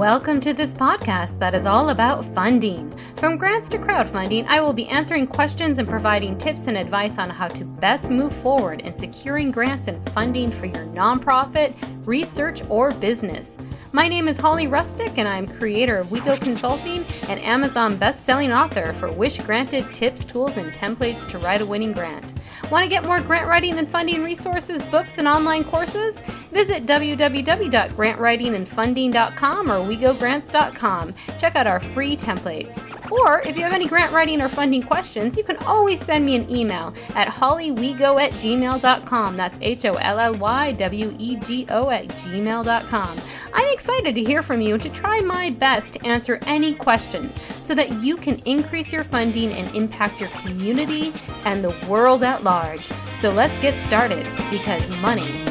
[0.00, 2.90] Welcome to this podcast that is all about funding.
[3.16, 7.28] From grants to crowdfunding, I will be answering questions and providing tips and advice on
[7.28, 11.76] how to best move forward in securing grants and funding for your nonprofit,
[12.06, 13.58] research, or business.
[13.92, 18.92] My name is Holly Rustick, and I'm creator of WeGo Consulting and Amazon best-selling author
[18.92, 22.34] for Wish Granted tips, tools, and templates to write a winning grant.
[22.70, 26.20] Want to get more grant writing and funding resources, books, and online courses?
[26.52, 31.14] Visit www.grantwritingandfunding.com or wegogrants.com.
[31.38, 32.99] Check out our free templates.
[33.10, 36.36] Or if you have any grant writing or funding questions, you can always send me
[36.36, 39.36] an email at hollywego at gmail.com.
[39.36, 43.18] That's H O L L Y W E G O at gmail.com.
[43.52, 47.40] I'm excited to hear from you and to try my best to answer any questions
[47.60, 51.12] so that you can increase your funding and impact your community
[51.44, 52.88] and the world at large.
[53.18, 55.49] So let's get started because money.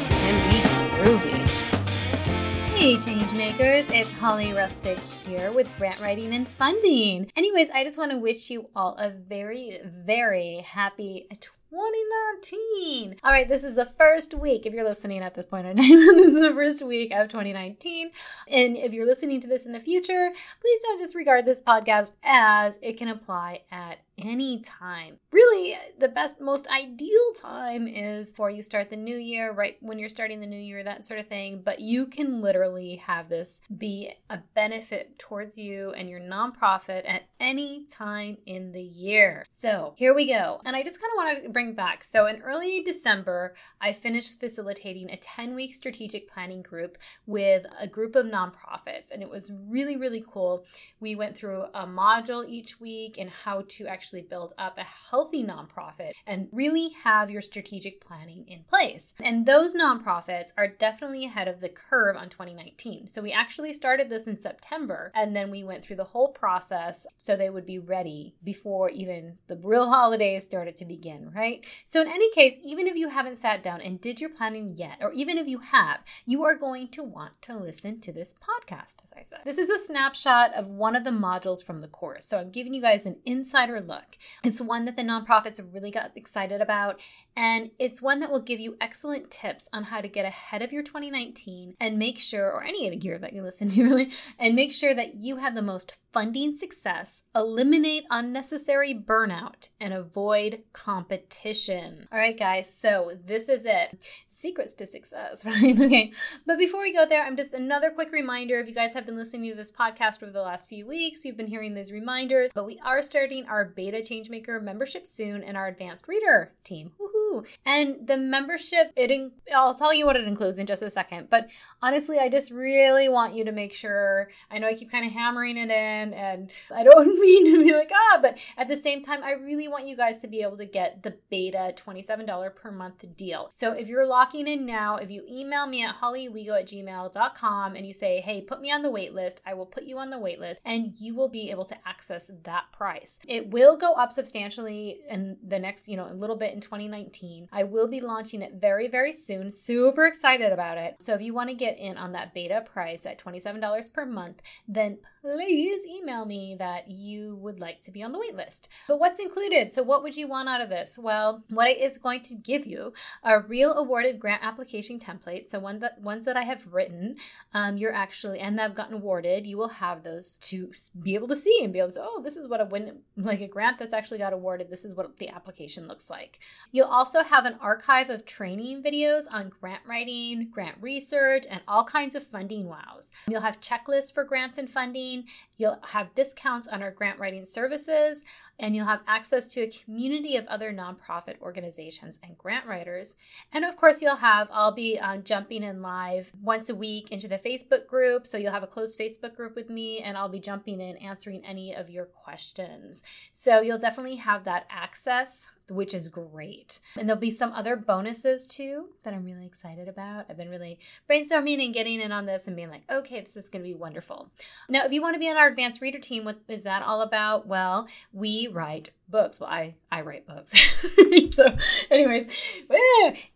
[2.80, 7.30] Hey, changemakers, it's Holly Rustick here with grant writing and funding.
[7.36, 13.16] Anyways, I just want to wish you all a very, very happy 2019.
[13.22, 14.64] All right, this is the first week.
[14.64, 18.10] If you're listening at this point in time, this is the first week of 2019.
[18.48, 22.78] And if you're listening to this in the future, please don't disregard this podcast as
[22.82, 25.18] it can apply at any time.
[25.32, 29.98] Really, the best, most ideal time is before you start the new year, right when
[29.98, 31.62] you're starting the new year, that sort of thing.
[31.64, 37.28] But you can literally have this be a benefit towards you and your nonprofit at
[37.38, 39.44] any time in the year.
[39.48, 40.60] So here we go.
[40.64, 42.04] And I just kind of wanted to bring back.
[42.04, 47.86] So in early December, I finished facilitating a 10 week strategic planning group with a
[47.86, 49.10] group of nonprofits.
[49.12, 50.66] And it was really, really cool.
[51.00, 54.82] We went through a module each week and how to actually actually build up a
[55.10, 59.12] healthy nonprofit and really have your strategic planning in place.
[59.20, 63.06] And those nonprofits are definitely ahead of the curve on 2019.
[63.06, 67.06] So we actually started this in September and then we went through the whole process
[67.18, 71.64] so they would be ready before even the real holidays started to begin, right?
[71.86, 74.98] So in any case, even if you haven't sat down and did your planning yet,
[75.00, 78.96] or even if you have, you are going to want to listen to this podcast,
[79.04, 79.40] as I said.
[79.44, 82.26] This is a snapshot of one of the modules from the course.
[82.26, 84.16] So I'm giving you guys an insider look.
[84.42, 87.02] It's one that the nonprofits really got excited about,
[87.36, 90.72] and it's one that will give you excellent tips on how to get ahead of
[90.72, 94.10] your 2019 and make sure, or any of the year that you listen to, really,
[94.38, 100.62] and make sure that you have the most funding success, eliminate unnecessary burnout, and avoid
[100.72, 102.08] competition.
[102.12, 103.98] All right, guys, so this is it.
[104.28, 105.80] Secrets to success, right?
[105.80, 106.12] Okay.
[106.46, 109.16] But before we go there, I'm just another quick reminder if you guys have been
[109.16, 112.66] listening to this podcast over the last few weeks, you've been hearing these reminders, but
[112.66, 116.92] we are starting our beta changemaker membership soon in our advanced reader team.
[117.00, 117.09] Woohoo!
[117.64, 121.28] And the membership, it in- I'll tell you what it includes in just a second,
[121.30, 121.50] but
[121.82, 124.28] honestly, I just really want you to make sure.
[124.50, 127.72] I know I keep kind of hammering it in and I don't mean to be
[127.72, 130.56] like, ah, but at the same time, I really want you guys to be able
[130.58, 133.50] to get the beta $27 per month deal.
[133.52, 137.86] So if you're locking in now, if you email me at hollywego at gmail.com and
[137.86, 140.18] you say, hey, put me on the wait list, I will put you on the
[140.18, 143.18] wait list and you will be able to access that price.
[143.26, 147.19] It will go up substantially in the next, you know, a little bit in 2019.
[147.52, 149.52] I will be launching it very, very soon.
[149.52, 150.96] Super excited about it.
[151.00, 154.42] So if you want to get in on that beta price at $27 per month,
[154.68, 158.68] then please email me that you would like to be on the wait list.
[158.88, 159.72] But what's included?
[159.72, 160.98] So, what would you want out of this?
[160.98, 162.92] Well, what it is going to give you
[163.22, 165.48] are real awarded grant application templates.
[165.48, 167.16] So, one that ones that I have written,
[167.54, 169.46] um, you're actually and that have gotten awarded.
[169.46, 172.22] You will have those to be able to see and be able to say, oh,
[172.22, 174.70] this is what a win like a grant that's actually got awarded.
[174.70, 176.38] This is what the application looks like.
[176.72, 181.84] You'll also have an archive of training videos on grant writing, grant research, and all
[181.84, 183.10] kinds of funding wows.
[183.28, 185.24] You'll have checklists for grants and funding.
[185.58, 188.24] You'll have discounts on our grant writing services,
[188.60, 193.16] and you'll have access to a community of other nonprofit organizations and grant writers.
[193.52, 197.26] And of course, you'll have, I'll be um, jumping in live once a week into
[197.26, 198.26] the Facebook group.
[198.26, 201.44] So you'll have a closed Facebook group with me, and I'll be jumping in answering
[201.44, 203.02] any of your questions.
[203.32, 206.80] So you'll definitely have that access which is great.
[206.98, 210.26] And there'll be some other bonuses too that I'm really excited about.
[210.28, 210.78] I've been really
[211.08, 213.74] brainstorming and getting in on this and being like, okay, this is going to be
[213.74, 214.30] wonderful.
[214.68, 217.02] Now, if you want to be on our advanced reader team, what is that all
[217.02, 217.46] about?
[217.46, 219.40] Well, we write books.
[219.40, 220.52] Well, I I write books.
[221.32, 221.56] so,
[221.90, 222.26] anyways,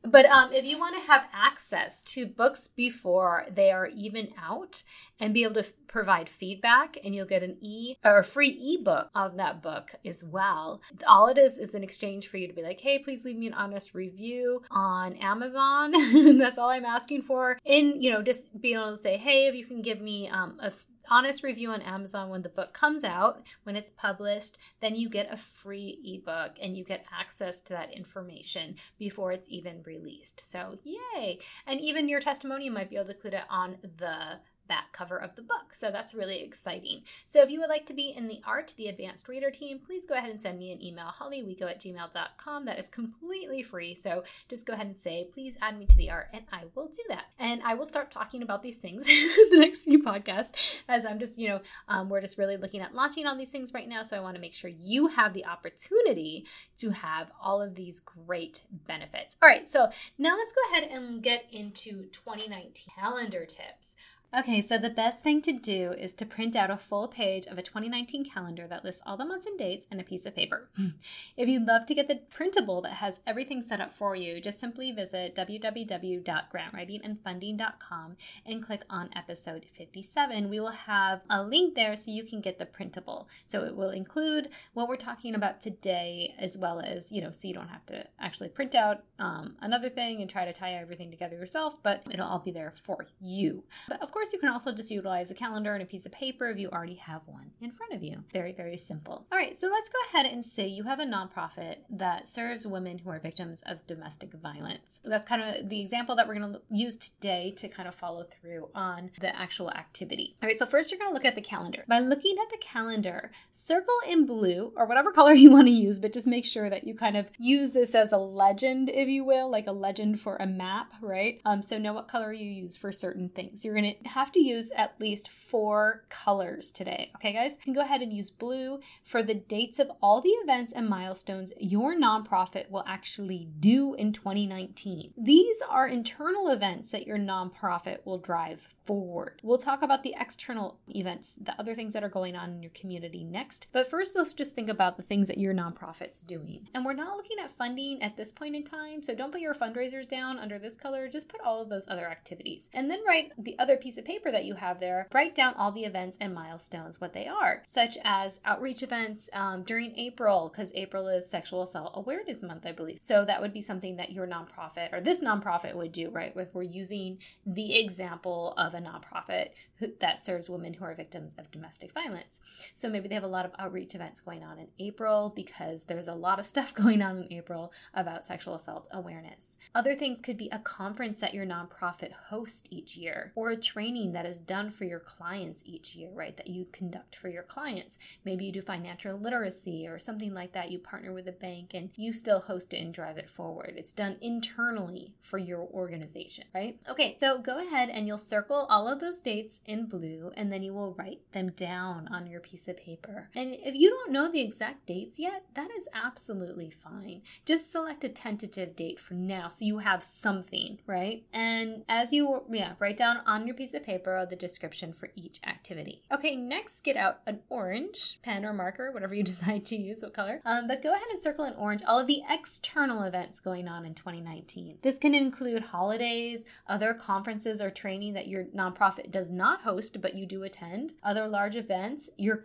[0.03, 4.83] but um, if you want to have access to books before they are even out
[5.21, 8.79] and be able to f- provide feedback, and you'll get an e or a free
[8.81, 10.81] ebook of that book as well.
[11.07, 13.47] All it is is an exchange for you to be like, hey, please leave me
[13.47, 15.93] an honest review on Amazon.
[16.39, 17.59] That's all I'm asking for.
[17.65, 20.59] In you know, just being able to say, hey, if you can give me um,
[20.61, 20.73] a
[21.11, 25.33] honest review on Amazon when the book comes out, when it's published, then you get
[25.33, 30.43] a free ebook and you get access to that information before it's even released.
[30.45, 31.39] So, yay!
[31.67, 34.39] And even your testimony might be able to include it on the
[34.69, 35.75] back cover of the book.
[35.75, 37.03] So that's really exciting.
[37.27, 40.07] So if you would like to be in the art, the advanced reader team, please
[40.07, 42.65] go ahead and send me an email, hollywego at gmail.com.
[42.65, 43.95] That is completely free.
[43.95, 46.89] So just go ahead and say, please add me to the art, and I will
[46.89, 47.27] do that.
[47.39, 49.07] And I will start talking about these things
[49.51, 50.53] the next few podcasts
[50.89, 53.75] as I'm just, you know, um, we're just really looking at launching all these things
[53.75, 54.03] right now.
[54.03, 56.47] So I want to make sure you have the opportunity
[56.79, 59.37] to have all of these great benefits.
[59.43, 59.69] All right.
[59.69, 59.89] So
[60.19, 63.97] now let's go ahead and get into 2019 calendar tips.
[64.37, 67.57] Okay, so the best thing to do is to print out a full page of
[67.57, 70.69] a 2019 calendar that lists all the months and dates and a piece of paper.
[71.37, 74.59] if you'd love to get the printable that has everything set up for you, just
[74.59, 80.51] simply visit www.grantwritingandfunding.com and click on episode 57.
[80.51, 83.29] We will have a link there so you can get the printable.
[83.47, 87.47] So it will include what we're talking about today, as well as, you know, so
[87.47, 91.13] you don't have to actually print out um, another thing and try to tie everything
[91.13, 93.63] together yourself, but it'll all be there for you.
[93.87, 96.13] But of course, course, you can also just utilize a calendar and a piece of
[96.13, 98.25] paper if you already have one in front of you.
[98.33, 99.27] Very, very simple.
[99.31, 102.99] All right, so let's go ahead and say you have a nonprofit that serves women
[102.99, 104.99] who are victims of domestic violence.
[105.05, 108.25] That's kind of the example that we're going to use today to kind of follow
[108.25, 110.37] through on the actual activity.
[110.43, 111.85] All right, so first you're going to look at the calendar.
[111.87, 116.01] By looking at the calendar, circle in blue or whatever color you want to use,
[116.01, 119.23] but just make sure that you kind of use this as a legend, if you
[119.23, 121.43] will, like a legend for a map, right?
[121.45, 123.65] Um, so know what color you use for certain things.
[123.65, 127.11] You're going to have to use at least four colors today.
[127.17, 127.53] Okay, guys?
[127.53, 130.89] You can go ahead and use blue for the dates of all the events and
[130.89, 135.15] milestones your nonprofit will actually do in 2019.
[135.17, 139.41] These are internal events that your nonprofit will drive forward.
[139.43, 142.73] We'll talk about the external events, the other things that are going on in your
[142.73, 143.69] community next.
[143.73, 146.69] But first, let's just think about the things that your nonprofit's doing.
[146.75, 149.55] And we're not looking at funding at this point in time, so don't put your
[149.55, 152.69] fundraisers down under this color, just put all of those other activities.
[152.73, 155.73] And then write the other piece of paper that you have there, write down all
[155.73, 160.71] the events and milestones, what they are, such as outreach events um, during April, because
[160.75, 162.99] April is Sexual Assault Awareness Month, I believe.
[163.01, 166.33] So that would be something that your nonprofit or this nonprofit would do, right?
[166.37, 171.35] If we're using the example of a nonprofit who, that serves women who are victims
[171.39, 172.41] of domestic violence.
[172.75, 176.09] So maybe they have a lot of outreach events going on in April because there's
[176.09, 179.57] a lot of stuff going on in April about sexual assault awareness.
[179.75, 183.84] Other things could be a conference that your nonprofit hosts each year or a training
[183.85, 186.37] that is done for your clients each year, right?
[186.39, 187.99] That you conduct for your clients.
[188.25, 190.71] Maybe you do financial literacy or something like that.
[190.71, 193.75] You partner with a bank and you still host it and drive it forward.
[193.77, 196.79] It's done internally for your organization, right?
[196.89, 200.63] Okay, so go ahead and you'll circle all of those dates in blue and then
[200.63, 203.29] you will write them down on your piece of paper.
[203.35, 207.21] And if you don't know the exact dates yet, that is absolutely fine.
[207.45, 211.25] Just select a tentative date for now so you have something, right?
[211.35, 215.11] And as you, yeah, write down on your piece of paper or the description for
[215.15, 216.03] each activity.
[216.13, 220.15] Okay, next get out an orange pen or marker, whatever you decide to use, what
[220.15, 220.41] color.
[220.45, 223.85] Um, but go ahead and circle in orange all of the external events going on
[223.85, 224.79] in 2019.
[224.83, 230.15] This can include holidays, other conferences or training that your nonprofit does not host but
[230.15, 232.37] you do attend, other large events, your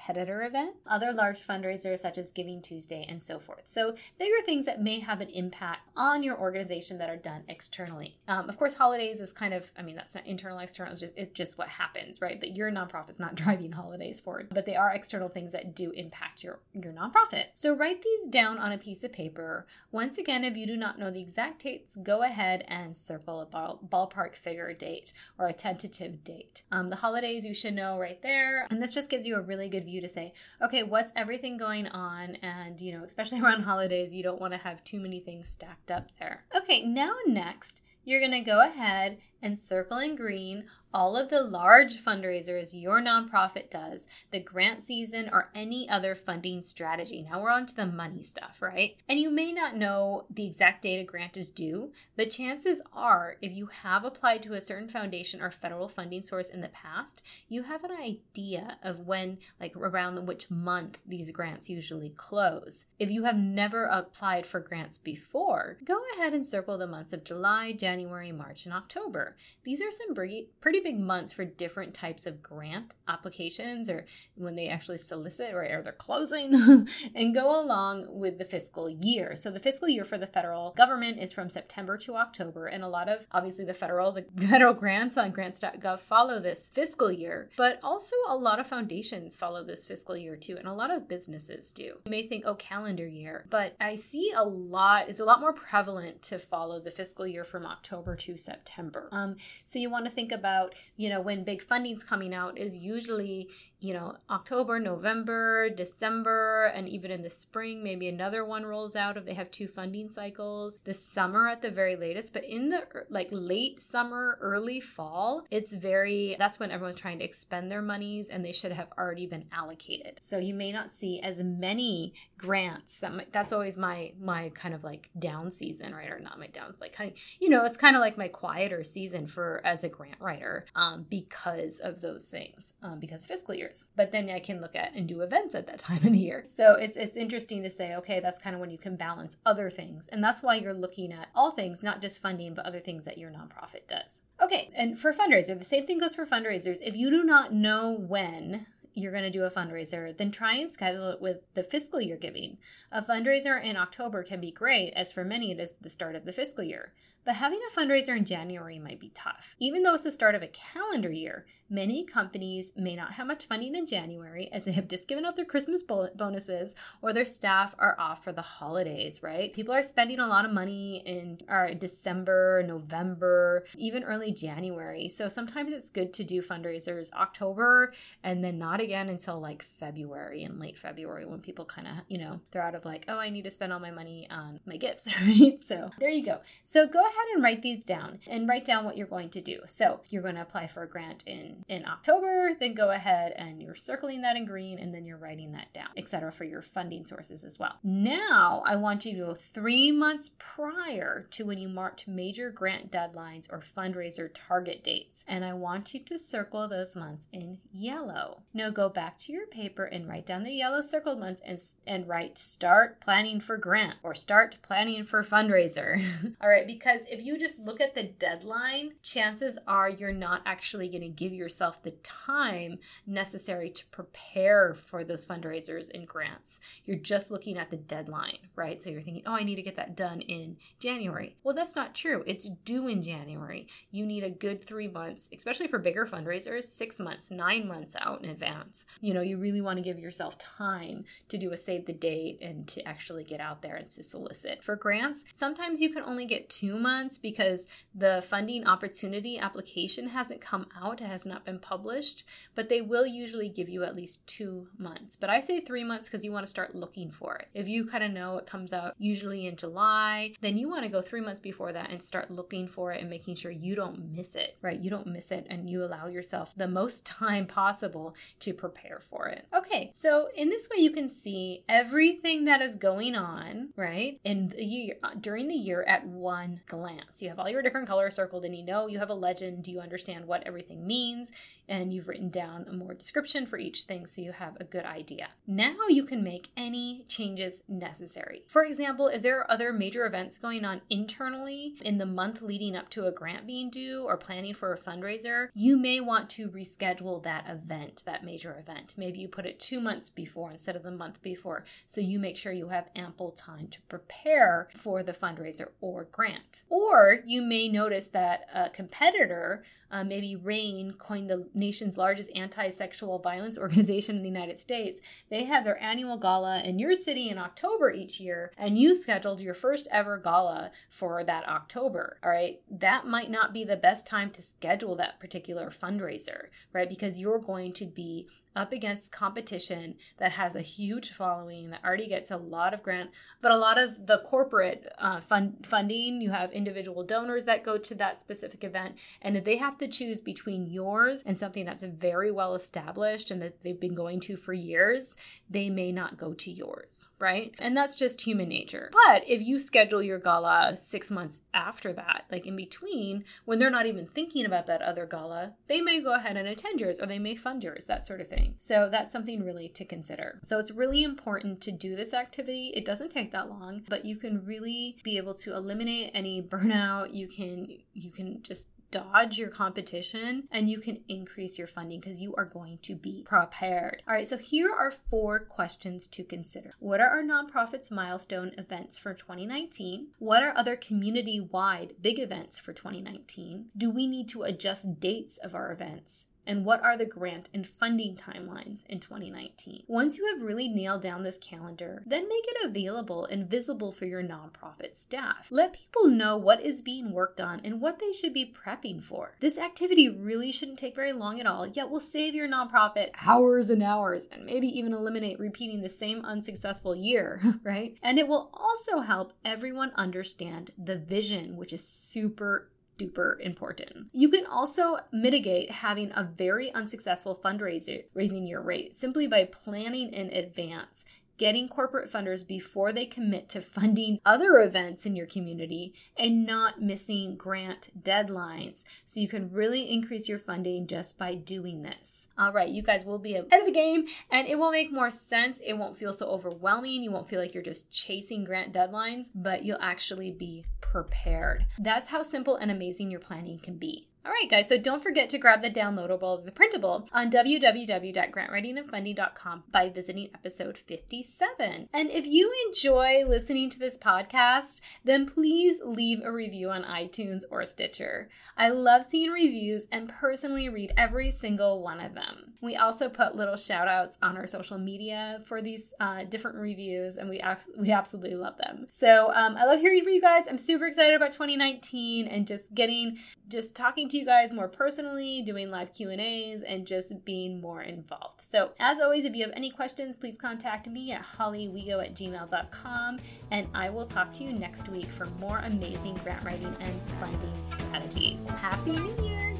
[0.00, 3.62] competitor event, other large fundraisers such as Giving Tuesday, and so forth.
[3.64, 8.16] So, bigger things that may have an impact on your organization that are done externally.
[8.26, 11.14] Um, of course, holidays is kind of, I mean, that's not internal, external, it's just,
[11.16, 12.40] it's just what happens, right?
[12.40, 16.42] But your nonprofit's not driving holidays forward, but they are external things that do impact
[16.42, 17.46] your, your nonprofit.
[17.54, 19.66] So, write these down on a piece of paper.
[19.92, 23.46] Once again, if you do not know the exact dates, go ahead and circle a
[23.46, 26.62] ball, ballpark figure date or a tentative date.
[26.72, 29.68] Um, the holidays you should know right there, and this just gives you a really
[29.68, 30.32] good view to say,
[30.62, 32.36] okay, what's everything going on?
[32.36, 35.90] And, you know, especially around holidays, you don't want to have too many things stacked
[35.90, 36.44] up there.
[36.56, 41.40] Okay, now next, you're going to go ahead and circle in green all of the
[41.40, 47.26] large fundraisers your nonprofit does, the grant season, or any other funding strategy.
[47.30, 48.96] Now we're on to the money stuff, right?
[49.08, 53.36] And you may not know the exact date a grant is due, but chances are
[53.40, 57.24] if you have applied to a certain foundation or federal funding source in the past,
[57.48, 62.84] you have an idea of when, like around which month these grants usually close.
[62.98, 67.22] If you have never applied for grants before, go ahead and circle the months of
[67.22, 69.29] July, January, March, and October.
[69.64, 74.68] These are some pretty big months for different types of grant applications or when they
[74.68, 79.36] actually solicit or, they're closing and go along with the fiscal year.
[79.36, 82.88] So the fiscal year for the federal government is from September to October and a
[82.88, 87.78] lot of obviously the federal the federal grants on grants.gov follow this fiscal year, but
[87.82, 91.70] also a lot of foundations follow this fiscal year too and a lot of businesses
[91.70, 91.82] do.
[91.82, 95.52] You may think oh calendar year, but I see a lot it's a lot more
[95.52, 99.08] prevalent to follow the fiscal year from October to September.
[99.20, 102.76] Um, so you want to think about you know, when big funding's coming out is
[102.76, 103.48] usually
[103.80, 109.16] you know, October, November, December, and even in the spring, maybe another one rolls out
[109.16, 110.78] if they have two funding cycles.
[110.84, 115.72] The summer at the very latest, but in the like late summer, early fall, it's
[115.72, 119.46] very that's when everyone's trying to expend their monies and they should have already been
[119.50, 120.18] allocated.
[120.20, 123.00] So you may not see as many grants.
[123.00, 126.10] That might, that's always my my kind of like down season, right?
[126.10, 128.84] Or not my down, like kind of, you know, it's kind of like my quieter
[128.84, 133.69] season for as a grant writer um, because of those things, um, because fiscal year
[133.70, 133.86] years.
[133.96, 136.44] But then I can look at and do events at that time of the year.
[136.48, 139.70] So it's it's interesting to say, okay, that's kind of when you can balance other
[139.70, 140.08] things.
[140.08, 143.18] And that's why you're looking at all things, not just funding, but other things that
[143.18, 144.20] your nonprofit does.
[144.42, 146.78] Okay, and for fundraiser, the same thing goes for fundraisers.
[146.82, 150.70] If you do not know when you're going to do a fundraiser, then try and
[150.70, 152.58] schedule it with the fiscal year giving.
[152.90, 156.24] A fundraiser in October can be great, as for many it is the start of
[156.24, 156.92] the fiscal year.
[157.24, 159.54] But having a fundraiser in January might be tough.
[159.58, 163.46] Even though it's the start of a calendar year, many companies may not have much
[163.46, 167.74] funding in January as they have just given out their Christmas bonuses or their staff
[167.78, 169.52] are off for the holidays, right?
[169.52, 175.08] People are spending a lot of money in our December, November, even early January.
[175.08, 177.92] So sometimes it's good to do fundraisers October
[178.24, 182.18] and then not again until like February and late February when people kind of, you
[182.18, 184.76] know, they're out of like, oh, I need to spend all my money on my
[184.76, 185.58] gifts, right?
[185.62, 186.40] So there you go.
[186.64, 189.60] So go ahead and write these down and write down what you're going to do.
[189.66, 193.62] So you're going to apply for a grant in in October, then go ahead and
[193.62, 196.32] you're circling that in green and then you're writing that down, etc.
[196.32, 197.74] for your funding sources as well.
[197.82, 202.90] Now, I want you to go 3 months prior to when you marked major grant
[202.90, 208.42] deadlines or fundraiser target dates, and I want you to circle those months in yellow.
[208.54, 212.08] Now go back to your paper and write down the yellow circled months and and
[212.08, 216.00] write start planning for grant or start planning for fundraiser.
[216.40, 220.42] All right, because because if you just look at the deadline, chances are you're not
[220.46, 226.60] actually going to give yourself the time necessary to prepare for those fundraisers and grants.
[226.84, 228.82] You're just looking at the deadline, right?
[228.82, 231.36] So you're thinking, oh, I need to get that done in January.
[231.42, 232.22] Well, that's not true.
[232.26, 233.68] It's due in January.
[233.90, 238.22] You need a good three months, especially for bigger fundraisers, six months, nine months out
[238.22, 238.84] in advance.
[239.00, 242.38] You know, you really want to give yourself time to do a save the date
[242.42, 244.62] and to actually get out there and to solicit.
[244.62, 250.08] For grants, sometimes you can only get two months months because the funding opportunity application
[250.08, 253.96] hasn't come out, it has not been published, but they will usually give you at
[253.96, 255.16] least two months.
[255.16, 257.48] But I say three months because you want to start looking for it.
[257.54, 260.88] If you kind of know it comes out usually in July, then you want to
[260.88, 264.12] go three months before that and start looking for it and making sure you don't
[264.12, 264.80] miss it, right?
[264.80, 269.28] You don't miss it and you allow yourself the most time possible to prepare for
[269.28, 269.46] it.
[269.54, 274.48] Okay, so in this way, you can see everything that is going on, right, in
[274.48, 277.20] the year during the year at one glance glance.
[277.20, 279.64] You have all your different colors circled and you know you have a legend.
[279.64, 281.30] Do you understand what everything means
[281.68, 284.84] and you've written down a more description for each thing so you have a good
[284.84, 285.28] idea.
[285.46, 288.42] Now you can make any changes necessary.
[288.48, 292.76] For example, if there are other major events going on internally in the month leading
[292.76, 296.48] up to a grant being due or planning for a fundraiser, you may want to
[296.48, 298.94] reschedule that event, that major event.
[298.96, 302.36] Maybe you put it two months before instead of the month before so you make
[302.36, 306.64] sure you have ample time to prepare for the fundraiser or grant.
[306.70, 312.70] Or you may notice that a competitor uh, maybe RAINN, coined the nation's largest anti
[312.70, 317.28] sexual violence organization in the United States, they have their annual gala in your city
[317.28, 322.18] in October each year, and you scheduled your first ever gala for that October.
[322.22, 326.88] All right, that might not be the best time to schedule that particular fundraiser, right?
[326.88, 332.08] Because you're going to be up against competition that has a huge following that already
[332.08, 336.30] gets a lot of grant but a lot of the corporate uh, fund, funding you
[336.30, 340.66] have individual donors that go to that specific event and they have to choose between
[340.66, 345.16] yours and something that's very well established and that they've been going to for years
[345.48, 349.58] they may not go to yours right and that's just human nature but if you
[349.58, 354.44] schedule your gala six months after that like in between when they're not even thinking
[354.44, 357.64] about that other gala they may go ahead and attend yours or they may fund
[357.64, 360.38] yours that sort of thing so that's something really to consider.
[360.42, 362.72] So it's really important to do this activity.
[362.74, 367.14] It doesn't take that long, but you can really be able to eliminate any burnout.
[367.14, 372.20] You can you can just dodge your competition and you can increase your funding because
[372.20, 374.02] you are going to be prepared.
[374.06, 376.74] All right, so here are four questions to consider.
[376.78, 380.08] What are our nonprofits milestone events for 2019?
[380.18, 383.66] What are other community wide big events for 2019?
[383.76, 386.26] Do we need to adjust dates of our events?
[386.50, 389.84] And what are the grant and funding timelines in 2019.
[389.86, 394.04] Once you have really nailed down this calendar, then make it available and visible for
[394.04, 395.46] your nonprofit staff.
[395.52, 399.36] Let people know what is being worked on and what they should be prepping for.
[399.38, 403.70] This activity really shouldn't take very long at all, yet will save your nonprofit hours
[403.70, 407.96] and hours and maybe even eliminate repeating the same unsuccessful year, right?
[408.02, 414.08] And it will also help everyone understand the vision, which is super duper important.
[414.12, 420.12] You can also mitigate having a very unsuccessful fundraising raising year rate simply by planning
[420.12, 421.04] in advance
[421.40, 426.82] getting corporate funders before they commit to funding other events in your community and not
[426.82, 428.84] missing grant deadlines.
[429.06, 432.26] So you can really increase your funding just by doing this.
[432.36, 435.08] All right, you guys will be ahead of the game and it will make more
[435.08, 435.60] sense.
[435.60, 437.02] It won't feel so overwhelming.
[437.02, 441.64] You won't feel like you're just chasing grant deadlines, but you'll actually be prepared.
[441.78, 444.09] That's how simple and amazing your planning can be.
[444.22, 449.88] All right, guys, so don't forget to grab the downloadable, the printable, on www.grantwritingandfunding.com by
[449.88, 451.88] visiting episode 57.
[451.94, 457.44] And if you enjoy listening to this podcast, then please leave a review on iTunes
[457.50, 458.28] or Stitcher.
[458.58, 462.52] I love seeing reviews and personally read every single one of them.
[462.60, 467.16] We also put little shout outs on our social media for these uh, different reviews,
[467.16, 467.40] and we,
[467.78, 468.86] we absolutely love them.
[468.92, 470.44] So um, I love hearing from you guys.
[470.46, 473.16] I'm super excited about 2019 and just getting,
[473.48, 478.40] just talking to you guys more personally, doing live Q&As, and just being more involved.
[478.42, 483.18] So as always, if you have any questions, please contact me at hollywego at gmail.com,
[483.50, 487.64] and I will talk to you next week for more amazing grant writing and funding
[487.64, 488.48] strategies.
[488.50, 489.59] Happy New Year!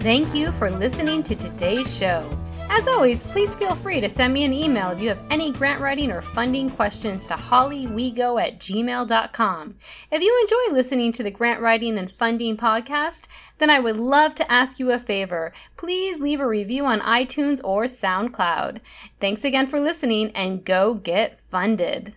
[0.00, 2.24] Thank you for listening to today's show.
[2.70, 5.80] As always, please feel free to send me an email if you have any grant
[5.80, 9.74] writing or funding questions to hollywego at gmail.com.
[10.12, 13.22] If you enjoy listening to the Grant Writing and Funding podcast,
[13.58, 15.52] then I would love to ask you a favor.
[15.76, 18.78] Please leave a review on iTunes or SoundCloud.
[19.18, 22.12] Thanks again for listening and go get funded.